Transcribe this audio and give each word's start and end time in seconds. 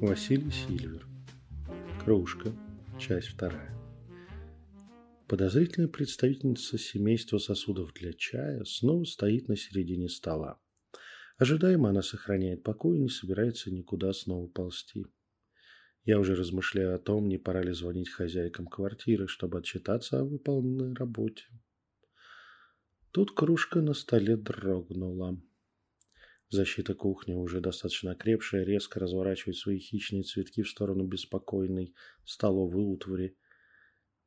Василий 0.00 0.50
Сильвер. 0.50 1.06
Кружка. 2.04 2.52
Часть 2.98 3.28
вторая. 3.28 3.74
Подозрительная 5.26 5.88
представительница 5.88 6.76
семейства 6.76 7.38
сосудов 7.38 7.94
для 7.94 8.12
чая 8.12 8.62
снова 8.64 9.04
стоит 9.04 9.48
на 9.48 9.56
середине 9.56 10.10
стола. 10.10 10.60
Ожидаемо 11.38 11.88
она 11.88 12.02
сохраняет 12.02 12.62
покой 12.62 12.98
и 12.98 13.00
не 13.00 13.08
собирается 13.08 13.70
никуда 13.70 14.12
снова 14.12 14.48
ползти. 14.48 15.06
Я 16.04 16.20
уже 16.20 16.34
размышляю 16.34 16.94
о 16.94 16.98
том, 16.98 17.26
не 17.26 17.38
пора 17.38 17.62
ли 17.62 17.72
звонить 17.72 18.10
хозяйкам 18.10 18.66
квартиры, 18.66 19.28
чтобы 19.28 19.60
отчитаться 19.60 20.20
о 20.20 20.24
выполненной 20.24 20.92
работе. 20.92 21.44
Тут 23.12 23.32
кружка 23.32 23.80
на 23.80 23.94
столе 23.94 24.36
дрогнула. 24.36 25.40
Защита 26.48 26.94
кухни, 26.94 27.34
уже 27.34 27.60
достаточно 27.60 28.12
окрепшая, 28.12 28.64
резко 28.64 29.00
разворачивает 29.00 29.56
свои 29.56 29.78
хищные 29.78 30.22
цветки 30.22 30.62
в 30.62 30.68
сторону 30.68 31.04
беспокойной 31.04 31.92
столовой 32.24 32.84
утвари. 32.84 33.36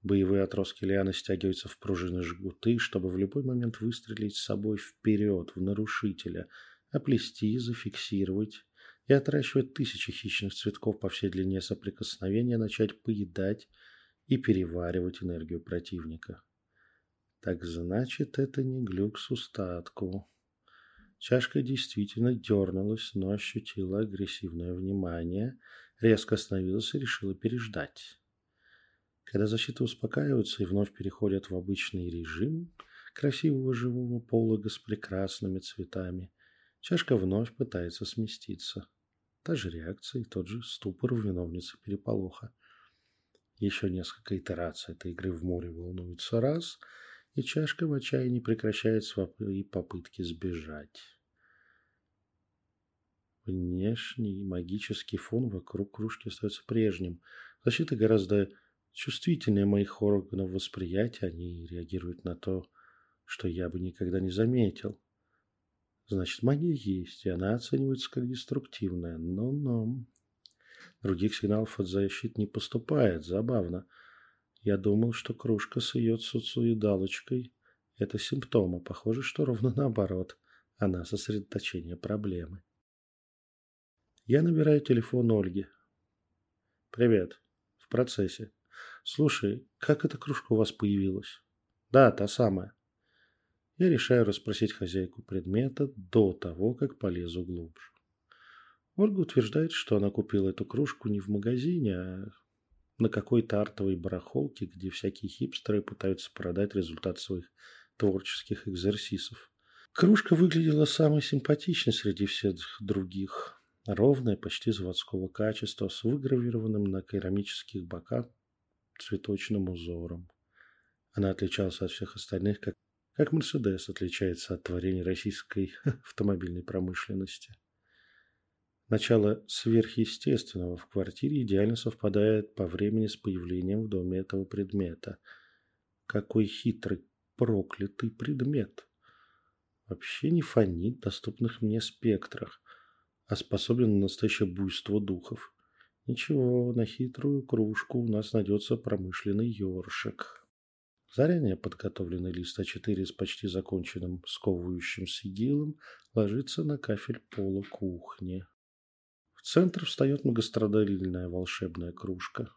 Боевые 0.01 0.43
отростки 0.43 0.83
лианы 0.83 1.13
стягиваются 1.13 1.69
в 1.69 1.77
пружины 1.77 2.23
жгуты, 2.23 2.77
чтобы 2.77 3.09
в 3.09 3.17
любой 3.17 3.43
момент 3.43 3.79
выстрелить 3.79 4.35
с 4.35 4.43
собой 4.43 4.77
вперед, 4.77 5.51
в 5.55 5.61
нарушителя, 5.61 6.47
оплести, 6.91 7.57
зафиксировать 7.57 8.65
и 9.07 9.13
отращивать 9.13 9.73
тысячи 9.73 10.11
хищных 10.11 10.53
цветков 10.53 10.99
по 10.99 11.07
всей 11.07 11.29
длине 11.29 11.61
соприкосновения, 11.61 12.57
начать 12.57 13.01
поедать 13.01 13.69
и 14.27 14.37
переваривать 14.37 15.23
энергию 15.23 15.61
противника. 15.61 16.41
Так 17.41 17.63
значит, 17.63 18.39
это 18.39 18.61
не 18.61 18.83
глюк 18.83 19.17
с 19.17 19.31
устатку. 19.31 20.29
Чашка 21.19 21.61
действительно 21.61 22.33
дернулась, 22.33 23.11
но 23.13 23.31
ощутила 23.31 23.99
агрессивное 23.99 24.73
внимание, 24.73 25.59
резко 25.99 26.35
остановилась 26.35 26.95
и 26.95 26.99
решила 26.99 27.35
переждать. 27.35 28.17
Когда 29.25 29.45
защита 29.45 29.83
успокаивается 29.83 30.63
и 30.63 30.65
вновь 30.65 30.93
переходит 30.93 31.49
в 31.49 31.55
обычный 31.55 32.09
режим 32.09 32.73
красивого 33.13 33.73
живого 33.73 34.21
полога 34.21 34.69
с 34.69 34.79
прекрасными 34.79 35.59
цветами, 35.59 36.31
чашка 36.79 37.17
вновь 37.17 37.53
пытается 37.53 38.05
сместиться. 38.05 38.87
Та 39.43 39.55
же 39.55 39.69
реакция 39.69 40.21
и 40.21 40.25
тот 40.25 40.47
же 40.47 40.63
ступор 40.63 41.13
у 41.13 41.17
виновницы 41.17 41.77
переполоха. 41.83 42.53
Еще 43.57 43.89
несколько 43.89 44.37
итераций 44.37 44.95
этой 44.95 45.11
игры 45.11 45.33
в 45.33 45.43
море 45.43 45.69
волнуется 45.69 46.39
раз– 46.39 46.79
и 47.39 47.43
чашка 47.43 47.87
в 47.87 47.93
отчаянии 47.93 48.39
прекращает 48.39 49.05
свои 49.05 49.63
попытки 49.63 50.21
сбежать. 50.21 50.99
Внешний 53.45 54.43
магический 54.43 55.17
фон 55.17 55.49
вокруг 55.49 55.95
кружки 55.95 56.27
остается 56.27 56.63
прежним. 56.67 57.21
Защита 57.63 57.95
гораздо 57.95 58.49
чувствительнее 58.91 59.65
моих 59.65 60.01
органов 60.01 60.51
восприятия. 60.51 61.27
Они 61.27 61.65
реагируют 61.65 62.25
на 62.25 62.35
то, 62.35 62.69
что 63.23 63.47
я 63.47 63.69
бы 63.69 63.79
никогда 63.79 64.19
не 64.19 64.29
заметил. 64.29 64.99
Значит, 66.07 66.43
магия 66.43 66.73
есть, 66.73 67.25
и 67.25 67.29
она 67.29 67.55
оценивается 67.55 68.11
как 68.11 68.27
деструктивная. 68.27 69.17
Но-но. 69.17 70.05
Других 71.01 71.35
сигналов 71.35 71.79
от 71.79 71.87
защит 71.87 72.37
не 72.37 72.47
поступает. 72.47 73.25
Забавно. 73.25 73.87
Я 74.61 74.77
думал, 74.77 75.13
что 75.13 75.33
кружка 75.33 75.79
с 75.79 75.95
ее 75.95 76.17
цуцуидалочкой– 76.17 77.53
это 77.97 78.19
симптомы. 78.19 78.81
Похоже, 78.81 79.21
что 79.21 79.45
ровно 79.45 79.73
наоборот. 79.73 80.37
Она 80.77 81.05
сосредоточение 81.05 81.97
проблемы. 81.97 82.63
Я 84.25 84.41
набираю 84.41 84.79
телефон 84.81 85.31
Ольги. 85.31 85.65
«Привет. 86.91 87.41
В 87.77 87.89
процессе. 87.89 88.51
Слушай, 89.03 89.67
как 89.77 90.05
эта 90.05 90.17
кружка 90.17 90.53
у 90.53 90.55
вас 90.55 90.71
появилась?» 90.71 91.41
«Да, 91.91 92.11
та 92.11 92.27
самая». 92.27 92.73
Я 93.77 93.89
решаю 93.89 94.25
расспросить 94.25 94.73
хозяйку 94.73 95.23
предмета 95.23 95.87
до 95.95 96.33
того, 96.33 96.73
как 96.73 96.99
полезу 96.99 97.43
глубже. 97.43 97.91
Ольга 98.95 99.21
утверждает, 99.21 99.71
что 99.71 99.95
она 99.95 100.09
купила 100.09 100.49
эту 100.49 100.65
кружку 100.65 101.07
не 101.07 101.21
в 101.21 101.29
магазине, 101.29 101.97
а 101.97 102.25
на 102.99 103.09
какой-то 103.09 103.61
артовой 103.61 103.95
барахолке, 103.95 104.65
где 104.65 104.89
всякие 104.89 105.29
хипстеры 105.29 105.81
пытаются 105.81 106.31
продать 106.33 106.75
результат 106.75 107.19
своих 107.19 107.49
творческих 107.97 108.67
экзерсисов. 108.67 109.51
Кружка 109.93 110.35
выглядела 110.35 110.85
самой 110.85 111.21
симпатичной 111.21 111.93
среди 111.93 112.25
всех 112.25 112.55
других. 112.79 113.61
Ровная, 113.87 114.37
почти 114.37 114.71
заводского 114.71 115.27
качества, 115.29 115.89
с 115.89 116.03
выгравированным 116.03 116.83
на 116.83 117.01
керамических 117.01 117.85
боках 117.85 118.27
цветочным 118.99 119.69
узором. 119.69 120.29
Она 121.13 121.31
отличалась 121.31 121.81
от 121.81 121.91
всех 121.91 122.15
остальных, 122.15 122.59
как, 122.59 122.75
как 123.13 123.31
Мерседес 123.31 123.89
отличается 123.89 124.53
от 124.53 124.63
творений 124.63 125.01
российской 125.01 125.73
автомобильной 125.83 126.63
промышленности. 126.63 127.53
Начало 128.89 129.43
сверхъестественного 129.47 130.75
в 130.75 130.87
квартире 130.87 131.43
идеально 131.43 131.75
совпадает 131.75 132.55
по 132.55 132.65
времени 132.65 133.05
с 133.05 133.15
появлением 133.15 133.83
в 133.83 133.87
доме 133.87 134.17
этого 134.17 134.45
предмета. 134.45 135.19
Какой 136.07 136.47
хитрый, 136.47 137.05
проклятый 137.35 138.09
предмет! 138.09 138.87
Вообще 139.87 140.31
не 140.31 140.41
фонит 140.41 141.01
доступных 141.01 141.61
мне 141.61 141.81
спектрах, 141.81 142.61
а 143.27 143.35
способен 143.35 143.93
на 143.93 144.01
настоящее 144.01 144.47
буйство 144.47 144.99
духов. 144.99 145.53
Ничего, 146.07 146.73
на 146.73 146.85
хитрую 146.85 147.43
кружку 147.43 147.99
у 147.99 148.07
нас 148.07 148.33
найдется 148.33 148.75
промышленный 148.75 149.47
ёршик. 149.47 150.47
Заранее 151.15 151.57
подготовленный 151.57 152.31
лист 152.31 152.59
А4 152.59 153.05
с 153.05 153.11
почти 153.11 153.47
законченным 153.47 154.23
сковывающим 154.25 155.05
сигилом 155.05 155.75
ложится 156.15 156.63
на 156.63 156.79
кафель 156.79 157.19
пола 157.29 157.61
кухни. 157.69 158.45
В 159.41 159.47
центр 159.47 159.85
встает 159.85 160.25
многострадальная 160.25 161.29
волшебная 161.29 161.93
кружка. 161.93 162.51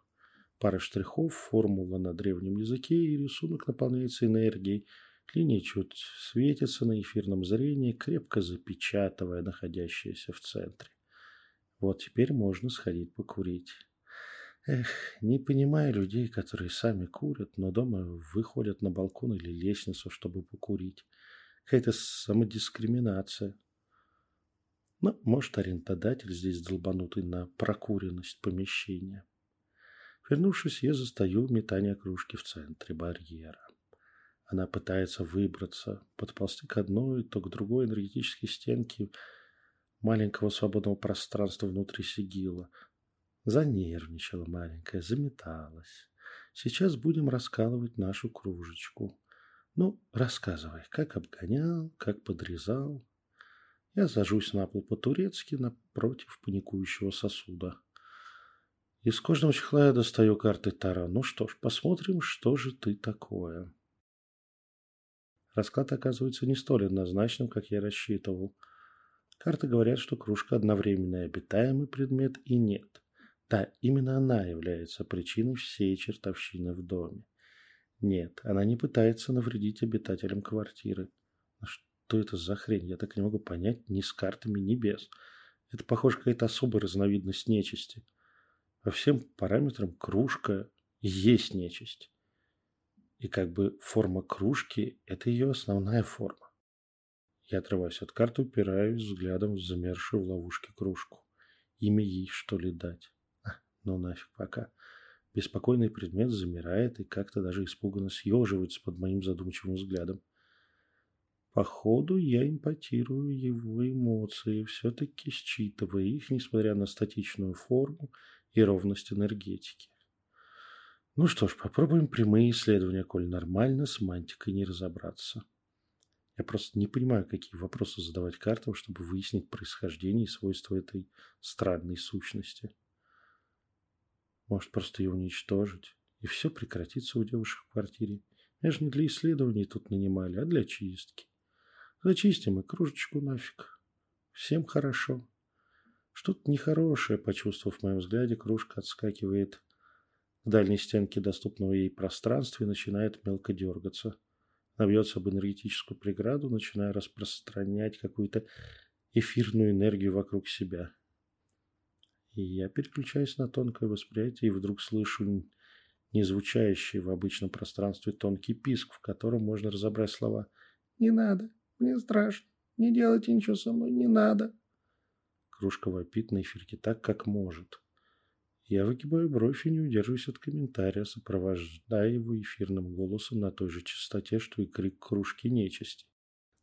Пара 0.59 0.78
штрихов, 0.78 1.32
формула 1.32 1.98
на 1.98 2.12
древнем 2.12 2.59
языке, 2.59 2.97
и 2.97 3.16
рисунок 3.16 3.66
наполняется 3.66 4.26
энергией. 4.26 4.87
Линии 5.32 5.60
чуть 5.60 5.94
светятся 6.19 6.84
на 6.84 7.00
эфирном 7.00 7.44
зрении, 7.44 7.93
крепко 7.93 8.43
запечатывая 8.43 9.43
находящееся 9.43 10.32
в 10.32 10.41
центре. 10.41 10.91
Вот 11.81 12.03
теперь 12.03 12.32
можно 12.32 12.69
сходить 12.69 13.14
покурить. 13.14 13.72
Эх, 14.66 14.88
не 15.20 15.38
понимаю 15.38 15.94
людей, 15.94 16.28
которые 16.28 16.70
сами 16.70 17.06
курят, 17.06 17.56
но 17.56 17.70
дома 17.70 18.04
выходят 18.34 18.82
на 18.82 18.91
балкон 18.91 19.32
или 19.34 19.50
лестницу, 19.50 20.10
чтобы 20.10 20.43
покурить. 20.43 21.04
Какая-то 21.64 21.93
самодискриминация. 21.93 23.54
Но, 25.02 25.18
может, 25.24 25.58
арендодатель 25.58 26.32
здесь 26.32 26.62
долбанутый 26.62 27.24
на 27.24 27.48
прокуренность 27.58 28.40
помещения. 28.40 29.26
Вернувшись, 30.30 30.84
я 30.84 30.94
застаю 30.94 31.48
метание 31.48 31.96
кружки 31.96 32.36
в 32.36 32.44
центре 32.44 32.94
барьера. 32.94 33.60
Она 34.46 34.68
пытается 34.68 35.24
выбраться, 35.24 36.06
подползти 36.16 36.68
к 36.68 36.76
одной, 36.76 37.24
то 37.24 37.40
к 37.40 37.50
другой 37.50 37.86
энергетической 37.86 38.46
стенке 38.46 39.10
маленького 40.02 40.50
свободного 40.50 40.94
пространства 40.94 41.66
внутри 41.66 42.04
сигила. 42.04 42.70
Занервничала 43.44 44.46
маленькая, 44.46 45.02
заметалась. 45.02 46.08
Сейчас 46.54 46.94
будем 46.94 47.28
раскалывать 47.28 47.98
нашу 47.98 48.30
кружечку. 48.30 49.19
Ну, 49.74 50.00
рассказывай, 50.12 50.84
как 50.90 51.16
обгонял, 51.16 51.90
как 51.98 52.22
подрезал, 52.22 53.05
я 53.94 54.09
сажусь 54.09 54.53
на 54.53 54.67
пол 54.67 54.83
по-турецки 54.83 55.55
напротив 55.55 56.41
паникующего 56.43 57.11
сосуда. 57.11 57.79
Из 59.03 59.21
кожного 59.21 59.53
чехла 59.53 59.87
я 59.87 59.93
достаю 59.93 60.37
карты 60.37 60.71
Тара. 60.71 61.09
Ну 61.09 61.23
что 61.23 61.49
ж, 61.49 61.59
посмотрим, 61.61 62.21
что 62.21 62.56
же 62.56 62.73
ты 62.73 62.94
такое. 62.94 63.73
Расклад 65.55 65.93
оказывается 65.93 66.47
не 66.47 66.55
столь 66.55 66.87
однозначным, 66.87 67.49
как 67.49 67.67
я 67.67 67.81
рассчитывал. 67.81 68.56
Карты 69.39 69.67
говорят, 69.67 69.99
что 69.99 70.17
кружка 70.17 70.56
одновременно 70.56 71.23
обитаемый 71.23 71.89
предмет 71.89 72.39
и 72.44 72.56
нет. 72.56 73.03
Да, 73.50 73.71
именно 73.81 74.17
она 74.17 74.47
является 74.47 75.05
причиной 75.05 75.56
всей 75.56 75.97
чертовщины 75.97 76.73
в 76.73 76.83
доме. 76.87 77.25
Нет, 78.00 78.41
она 78.44 78.65
не 78.65 78.77
пытается 78.77 79.33
навредить 79.33 79.83
обитателям 79.83 80.43
квартиры. 80.43 81.11
Что 82.12 82.20
это 82.20 82.37
за 82.37 82.56
хрень? 82.56 82.91
Я 82.91 82.99
так 82.99 83.17
не 83.17 83.23
могу 83.23 83.38
понять 83.38 83.88
ни 83.88 84.03
с 84.03 84.12
картами, 84.12 84.61
ни 84.61 84.75
без. 84.75 85.09
Это, 85.70 85.82
похоже, 85.82 86.19
какая-то 86.19 86.44
особая 86.44 86.82
разновидность 86.82 87.49
нечисти. 87.49 88.06
По 88.82 88.91
всем 88.91 89.23
параметрам 89.38 89.97
кружка 89.97 90.69
есть 91.00 91.55
нечисть. 91.55 92.12
И 93.17 93.29
как 93.29 93.50
бы 93.50 93.79
форма 93.81 94.20
кружки– 94.20 95.00
это 95.06 95.31
ее 95.31 95.53
основная 95.53 96.03
форма. 96.03 96.50
Я 97.47 97.61
отрываюсь 97.61 98.03
от 98.03 98.12
карты, 98.12 98.43
упираюсь 98.43 99.03
взглядом 99.03 99.55
в 99.55 99.65
замершую 99.65 100.23
в 100.23 100.29
ловушке 100.29 100.70
кружку. 100.76 101.25
Имя 101.79 102.05
ей, 102.05 102.29
что 102.31 102.58
ли, 102.58 102.73
дать? 102.73 103.11
А, 103.43 103.53
ну 103.85 103.97
нафиг 103.97 104.29
пока. 104.37 104.70
Беспокойный 105.32 105.88
предмет 105.88 106.31
замирает 106.31 107.00
и 107.00 107.05
как-то 107.05 107.41
даже 107.41 107.65
испуганно 107.65 108.11
съеживается 108.11 108.82
под 108.85 108.99
моим 108.99 109.23
задумчивым 109.23 109.76
взглядом. 109.76 110.20
Походу, 111.52 112.16
я 112.16 112.49
импотирую 112.49 113.38
его 113.38 113.87
эмоции, 113.87 114.64
все-таки 114.64 115.31
считывая 115.31 116.04
их, 116.04 116.31
несмотря 116.31 116.75
на 116.75 116.87
статичную 116.87 117.52
форму 117.52 118.10
и 118.52 118.62
ровность 118.62 119.12
энергетики. 119.12 119.90
Ну 121.14 121.26
что 121.26 121.49
ж, 121.49 121.56
попробуем 121.58 122.08
прямые 122.08 122.50
исследования, 122.50 123.04
коль 123.04 123.28
нормально 123.28 123.84
с 123.84 124.00
мантикой 124.00 124.54
не 124.54 124.64
разобраться. 124.64 125.44
Я 126.38 126.44
просто 126.44 126.78
не 126.78 126.87
понимаю, 126.87 127.26
какие 127.28 127.60
вопросы 127.60 128.00
задавать 128.00 128.38
картам, 128.38 128.72
чтобы 128.72 129.05
выяснить 129.05 129.50
происхождение 129.50 130.25
и 130.25 130.28
свойства 130.28 130.76
этой 130.76 131.06
странной 131.40 131.98
сущности. 131.98 132.75
Может, 134.46 134.70
просто 134.70 135.02
ее 135.02 135.10
уничтожить, 135.10 135.96
и 136.20 136.26
все 136.26 136.48
прекратится 136.48 137.19
у 137.19 137.25
девушек 137.25 137.62
в 137.66 137.72
квартире. 137.72 138.22
Меня 138.62 138.72
же 138.72 138.84
не 138.84 138.90
для 138.90 139.05
исследований 139.05 139.66
тут 139.66 139.90
нанимали, 139.90 140.38
а 140.38 140.46
для 140.46 140.64
чистки. 140.64 141.26
Зачистим 142.04 142.58
и 142.58 142.64
кружечку 142.64 143.20
нафиг. 143.20 143.81
Всем 144.32 144.64
хорошо. 144.64 145.25
Что-то 146.12 146.50
нехорошее, 146.50 147.16
почувствовав 147.16 147.78
в 147.78 147.82
моем 147.84 147.99
взгляде, 147.99 148.34
кружка 148.34 148.81
отскакивает 148.81 149.62
к 150.44 150.50
дальней 150.50 150.78
стенке 150.78 151.20
доступного 151.20 151.75
ей 151.75 151.90
пространства 151.90 152.64
и 152.64 152.66
начинает 152.66 153.25
мелко 153.25 153.52
дергаться. 153.52 154.16
Набьется 154.78 155.20
об 155.20 155.28
энергетическую 155.28 155.96
преграду, 155.96 156.50
начиная 156.50 156.93
распространять 156.93 157.99
какую-то 157.99 158.46
эфирную 159.12 159.70
энергию 159.70 160.12
вокруг 160.12 160.48
себя. 160.48 160.93
И 162.34 162.43
я 162.43 162.69
переключаюсь 162.69 163.38
на 163.38 163.48
тонкое 163.48 163.88
восприятие 163.88 164.48
и 164.48 164.52
вдруг 164.52 164.81
слышу 164.81 165.46
незвучащий 166.12 166.98
в 166.98 167.10
обычном 167.10 167.50
пространстве 167.50 168.12
тонкий 168.12 168.55
писк, 168.55 168.93
в 168.94 169.00
котором 169.00 169.44
можно 169.44 169.70
разобрать 169.70 170.10
слова 170.10 170.48
«Не 170.98 171.10
надо, 171.10 171.50
мне 171.82 171.99
страшно, 171.99 172.46
не 172.76 172.93
делайте 172.93 173.32
ничего 173.32 173.55
со 173.55 173.73
мной, 173.73 173.90
не 173.90 174.06
надо». 174.06 174.55
Кружка 175.50 175.90
вопит 175.90 176.32
на 176.32 176.40
эфирке 176.40 176.76
так, 176.76 177.02
как 177.02 177.26
может. 177.26 177.81
Я 178.64 178.87
выгибаю 178.87 179.29
бровь 179.29 179.67
и 179.67 179.70
не 179.70 179.81
удерживаюсь 179.81 180.29
от 180.29 180.38
комментария, 180.38 181.05
сопровождая 181.05 182.11
его 182.11 182.40
эфирным 182.40 182.94
голосом 182.94 183.40
на 183.40 183.50
той 183.50 183.69
же 183.69 183.82
частоте, 183.82 184.38
что 184.38 184.62
и 184.62 184.67
крик 184.67 184.99
кружки 184.99 185.50
нечисти. 185.50 186.06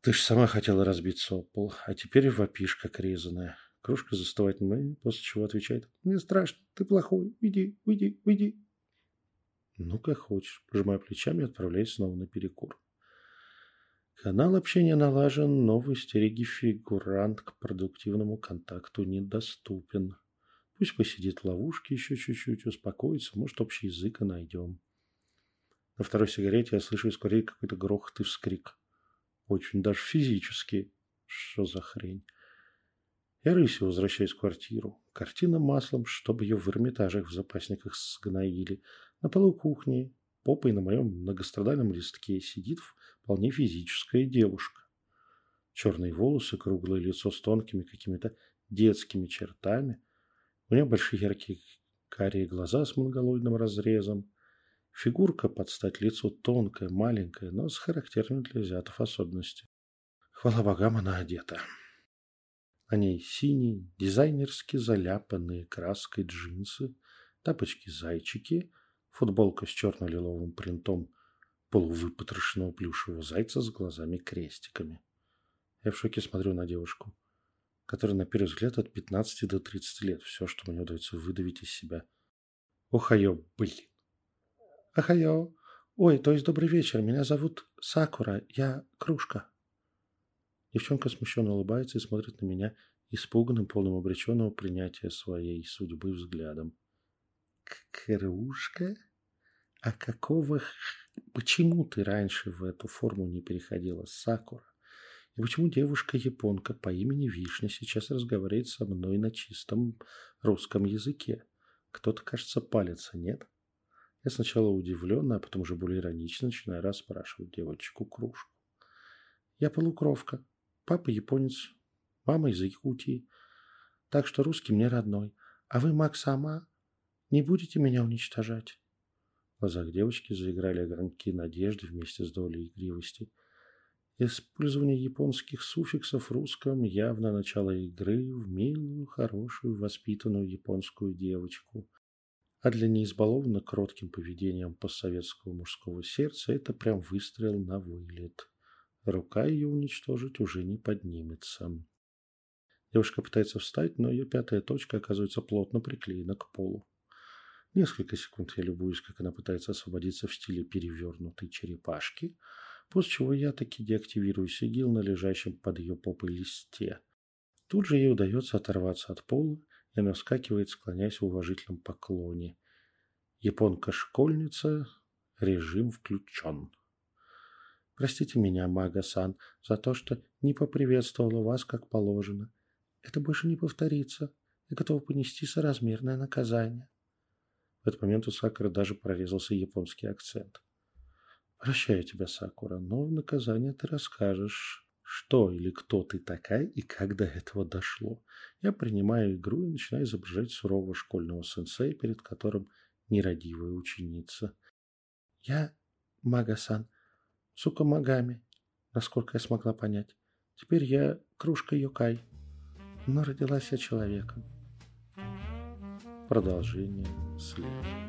Ты 0.01 0.13
ж 0.13 0.21
сама 0.21 0.47
хотела 0.47 0.85
разбиться 0.85 1.35
об 1.35 1.51
пол, 1.51 1.73
а 1.85 1.93
теперь 1.93 2.31
вопишь, 2.31 2.77
как 2.77 2.99
резаная. 2.99 3.57
Кружка 3.81 4.15
застывает 4.15 4.59
мне, 4.61 4.95
после 5.01 5.21
чего 5.21 5.45
отвечает. 5.45 5.89
Мне 6.03 6.19
страшно, 6.19 6.57
ты 6.73 6.85
плохой, 6.85 7.35
уйди, 7.41 7.77
уйди, 7.85 8.19
уйди. 8.25 8.65
Ну, 9.77 9.99
как 9.99 10.17
хочешь. 10.17 10.63
Пожимаю 10.69 10.99
плечами 10.99 11.41
и 11.41 11.45
отправляюсь 11.45 11.93
снова 11.93 12.15
на 12.15 12.27
перекур. 12.27 12.77
Канал 14.21 14.57
общения 14.57 14.97
налажен, 14.97 15.65
но 15.65 15.79
в 15.79 15.93
истериге 15.93 16.43
фигурант 16.43 17.39
к 17.39 17.57
продуктивному 17.57 18.37
контакту 18.37 19.05
недоступен. 19.05 20.17
Пусть 20.77 20.97
посидит 20.97 21.39
в 21.39 21.45
ловушке 21.45 21.95
еще 21.95 22.17
чуть-чуть, 22.17 22.65
успокоится, 22.65 23.39
может, 23.39 23.61
общий 23.61 23.87
язык 23.87 24.19
и 24.19 24.25
найдем. 24.25 24.81
На 25.97 26.03
второй 26.03 26.27
сигарете 26.27 26.71
я 26.73 26.79
слышу 26.81 27.07
из 27.07 27.17
курей 27.17 27.43
какой-то 27.43 27.77
грохот 27.77 28.19
и 28.19 28.23
вскрик. 28.23 28.77
Очень 29.47 29.81
даже 29.81 29.99
физически. 29.99 30.91
Что 31.25 31.63
за 31.65 31.79
хрень? 31.79 32.25
Я 33.45 33.53
рысью 33.53 33.87
возвращаюсь 33.87 34.33
в 34.33 34.39
квартиру. 34.39 35.01
Картина 35.13 35.59
маслом, 35.59 36.05
чтобы 36.05 36.43
ее 36.43 36.57
в 36.57 36.67
Эрмитажах 36.67 37.29
в 37.29 37.33
запасниках 37.33 37.95
сгноили. 37.95 38.81
На 39.21 39.29
полу 39.29 39.53
кухни, 39.53 40.13
попой 40.43 40.73
на 40.73 40.81
моем 40.81 41.05
многострадальном 41.05 41.93
листке, 41.93 42.41
сидит 42.41 42.79
вполне 43.29 43.51
физическая 43.51 44.25
девушка. 44.25 44.81
Черные 45.73 46.13
волосы, 46.13 46.57
круглое 46.57 46.99
лицо 46.99 47.29
с 47.29 47.39
тонкими 47.41 47.83
какими-то 47.83 48.35
детскими 48.69 49.27
чертами– 49.27 50.01
у 50.69 50.75
нее 50.75 50.85
большие 50.85 51.19
яркие 51.21 51.59
карие 52.09 52.45
глаза 52.45 52.85
с 52.85 52.95
монголоидным 52.95 53.55
разрезом. 53.55 54.31
Фигурка 54.91 55.49
под 55.49 55.69
стать 55.69 55.99
лицу 55.99 56.29
тонкая, 56.29 56.89
маленькая, 56.89 57.49
но 57.51 57.69
с 57.69 57.77
характерными 57.77 58.43
для 58.43 58.61
азиатов 58.61 59.01
особенностями. 59.01 59.71
Хвала 60.31 60.61
богам, 60.61 60.97
она 60.97 61.17
одета. 61.17 61.59
На 62.91 62.97
ней 62.97 63.19
синие, 63.19 63.87
дизайнерски 63.97 64.77
заляпанные 64.77 65.65
краской 65.65 66.23
джинсы, 66.23 66.95
тапочки-зайчики, 67.41 68.71
футболка 69.09 69.65
с 69.65 69.69
черно-лиловым 69.69 70.51
принтом 70.51 71.11
полувыпотрошенного 71.69 72.71
плюшевого 72.71 73.21
зайца 73.21 73.61
с 73.61 73.69
глазами-крестиками. 73.69 75.01
Я 75.83 75.91
в 75.91 75.97
шоке 75.97 76.21
смотрю 76.21 76.53
на 76.53 76.65
девушку 76.65 77.13
который 77.89 78.15
на 78.15 78.27
первый 78.27 78.45
взгляд 78.45 78.77
от 78.77 78.93
15 78.93 79.49
до 79.49 79.59
30 79.59 80.01
лет. 80.03 80.21
Все, 80.21 80.45
что 80.45 80.71
мне 80.71 80.79
удается 80.79 81.17
выдавить 81.17 81.63
из 81.63 81.71
себя. 81.71 82.05
Охайо, 82.91 83.43
блин. 83.57 83.87
Ахайо. 84.93 85.55
Ой, 85.95 86.19
то 86.19 86.31
есть 86.31 86.45
добрый 86.45 86.69
вечер. 86.69 87.01
Меня 87.01 87.23
зовут 87.23 87.67
Сакура. 87.81 88.45
Я 88.49 88.85
Кружка. 88.99 89.49
Девчонка 90.71 91.09
смущенно 91.09 91.51
улыбается 91.51 91.97
и 91.97 92.01
смотрит 92.01 92.39
на 92.43 92.45
меня 92.45 92.75
испуганным, 93.09 93.65
полным 93.65 93.95
обреченного 93.95 94.51
принятия 94.51 95.09
своей 95.09 95.65
судьбы 95.65 96.11
взглядом. 96.11 96.77
Кружка? 97.91 98.97
А 99.81 99.91
какого... 99.91 100.61
Почему 101.33 101.85
ты 101.85 102.03
раньше 102.03 102.51
в 102.51 102.63
эту 102.63 102.87
форму 102.87 103.25
не 103.25 103.41
переходила, 103.41 104.05
Сакура? 104.05 104.63
И 105.35 105.41
почему 105.41 105.69
девушка-японка 105.69 106.73
по 106.73 106.91
имени 106.91 107.29
Вишня 107.29 107.69
сейчас 107.69 108.09
разговаривает 108.09 108.67
со 108.67 108.85
мной 108.85 109.17
на 109.17 109.31
чистом 109.31 109.97
русском 110.41 110.85
языке? 110.85 111.45
Кто-то, 111.91 112.23
кажется, 112.23 112.61
палится, 112.61 113.17
нет? 113.17 113.47
Я 114.23 114.31
сначала 114.31 114.67
удивленно, 114.67 115.37
а 115.37 115.39
потом 115.39 115.61
уже 115.61 115.75
более 115.75 115.99
иронично 115.99 116.47
начинаю 116.47 116.81
расспрашивать 116.81 117.51
девочку 117.51 118.05
кружку. 118.05 118.51
Я 119.59 119.69
полукровка. 119.69 120.43
Папа 120.85 121.09
японец, 121.09 121.69
мама 122.25 122.49
из 122.49 122.61
Якутии. 122.61 123.27
Так 124.09 124.27
что 124.27 124.43
русский 124.43 124.73
мне 124.73 124.87
родной. 124.87 125.33
А 125.67 125.79
вы, 125.79 125.93
Мак, 125.93 126.15
сама 126.15 126.67
не 127.29 127.41
будете 127.43 127.79
меня 127.79 128.03
уничтожать? 128.03 128.79
В 129.59 129.61
глазах 129.61 129.91
девочки 129.91 130.33
заиграли 130.33 130.79
огоньки 130.79 131.33
надежды 131.33 131.85
вместе 131.87 132.23
с 132.23 132.31
долей 132.31 132.67
игривости. 132.67 133.29
Использование 134.17 134.95
японских 134.95 135.63
суффиксов 135.63 136.29
в 136.29 136.31
русском 136.31 136.83
явно 136.83 137.33
начало 137.33 137.71
игры 137.71 138.33
в 138.33 138.49
милую, 138.49 139.05
хорошую, 139.05 139.77
воспитанную 139.77 140.49
японскую 140.49 141.13
девочку. 141.13 141.89
А 142.61 142.71
для 142.71 142.87
неизбалованно 142.87 143.59
кротким 143.59 144.07
поведением 144.09 144.75
постсоветского 144.75 145.51
мужского 145.51 146.05
сердца 146.05 146.53
это 146.53 146.73
прям 146.73 147.01
выстрел 147.01 147.59
на 147.59 147.79
вылет. 147.79 148.49
Рука 149.03 149.45
ее 149.45 149.67
уничтожить 149.67 150.39
уже 150.39 150.63
не 150.63 150.77
поднимется. 150.77 151.69
Девушка 152.93 153.21
пытается 153.21 153.59
встать, 153.59 153.99
но 153.99 154.09
ее 154.09 154.25
пятая 154.25 154.61
точка 154.61 154.97
оказывается 154.97 155.41
плотно 155.41 155.81
приклеена 155.81 156.35
к 156.35 156.49
полу. 156.53 156.87
Несколько 157.73 158.15
секунд 158.15 158.53
я 158.57 158.63
любуюсь, 158.63 159.01
как 159.01 159.19
она 159.19 159.31
пытается 159.31 159.71
освободиться 159.71 160.27
в 160.27 160.33
стиле 160.33 160.63
перевернутой 160.63 161.49
черепашки– 161.49 162.37
после 162.89 163.11
чего 163.11 163.33
я 163.33 163.51
таки 163.51 163.83
деактивирую 163.83 164.47
сигил 164.47 164.91
на 164.91 164.99
лежащем 164.99 165.57
под 165.57 165.79
ее 165.79 165.95
попой 165.95 166.31
листе. 166.31 166.99
Тут 167.67 167.85
же 167.85 167.97
ей 167.97 168.11
удается 168.11 168.57
оторваться 168.57 169.11
от 169.11 169.23
пола, 169.23 169.61
и 169.93 169.99
она 169.99 170.13
вскакивает, 170.13 170.69
склоняясь 170.69 171.21
в 171.21 171.25
уважительном 171.25 171.79
поклоне. 171.81 172.57
Японка-школьница, 173.39 174.87
режим 175.39 175.91
включен. 175.91 176.71
Простите 177.95 178.39
меня, 178.39 178.67
Мага-сан, 178.67 179.37
за 179.63 179.77
то, 179.77 179.93
что 179.93 180.21
не 180.41 180.53
поприветствовала 180.53 181.43
вас 181.43 181.65
как 181.65 181.89
положено. 181.89 182.51
Это 183.01 183.19
больше 183.19 183.47
не 183.47 183.55
повторится. 183.55 184.33
Я 184.69 184.75
готова 184.75 184.99
понести 184.99 185.45
соразмерное 185.45 186.17
наказание. 186.17 186.88
В 187.83 187.87
этот 187.87 188.01
момент 188.01 188.27
у 188.27 188.31
Сакуры 188.31 188.69
даже 188.69 188.95
прорезался 188.95 189.53
японский 189.53 190.07
акцент. 190.07 190.61
Прощаю 191.57 192.03
тебя, 192.03 192.27
Сакура, 192.27 192.79
но 192.79 193.05
в 193.05 193.11
наказание 193.11 193.73
ты 193.73 193.87
расскажешь, 193.87 194.85
что 195.01 195.51
или 195.51 195.71
кто 195.71 196.03
ты 196.03 196.19
такая 196.19 196.65
и 196.65 196.81
как 196.81 197.15
до 197.15 197.25
этого 197.25 197.65
дошло. 197.65 198.23
Я 198.61 198.71
принимаю 198.71 199.35
игру 199.35 199.63
и 199.63 199.71
начинаю 199.71 200.05
изображать 200.05 200.51
сурового 200.51 200.93
школьного 200.93 201.43
сенсея, 201.43 201.93
перед 201.93 202.21
которым 202.21 202.69
нерадивая 203.09 203.71
ученица. 203.71 204.55
Я 205.41 205.73
Мага-сан, 206.21 206.87
сука 207.55 207.83
Магами, 207.83 208.45
насколько 208.93 209.37
я 209.37 209.39
смогла 209.39 209.73
понять. 209.73 210.15
Теперь 210.55 210.83
я 210.83 211.19
кружка 211.37 211.75
Йокай, 211.75 212.21
но 213.07 213.23
родилась 213.23 213.71
я 213.71 213.77
человеком. 213.77 214.43
Продолжение 216.27 217.28
sleep. 217.39 218.08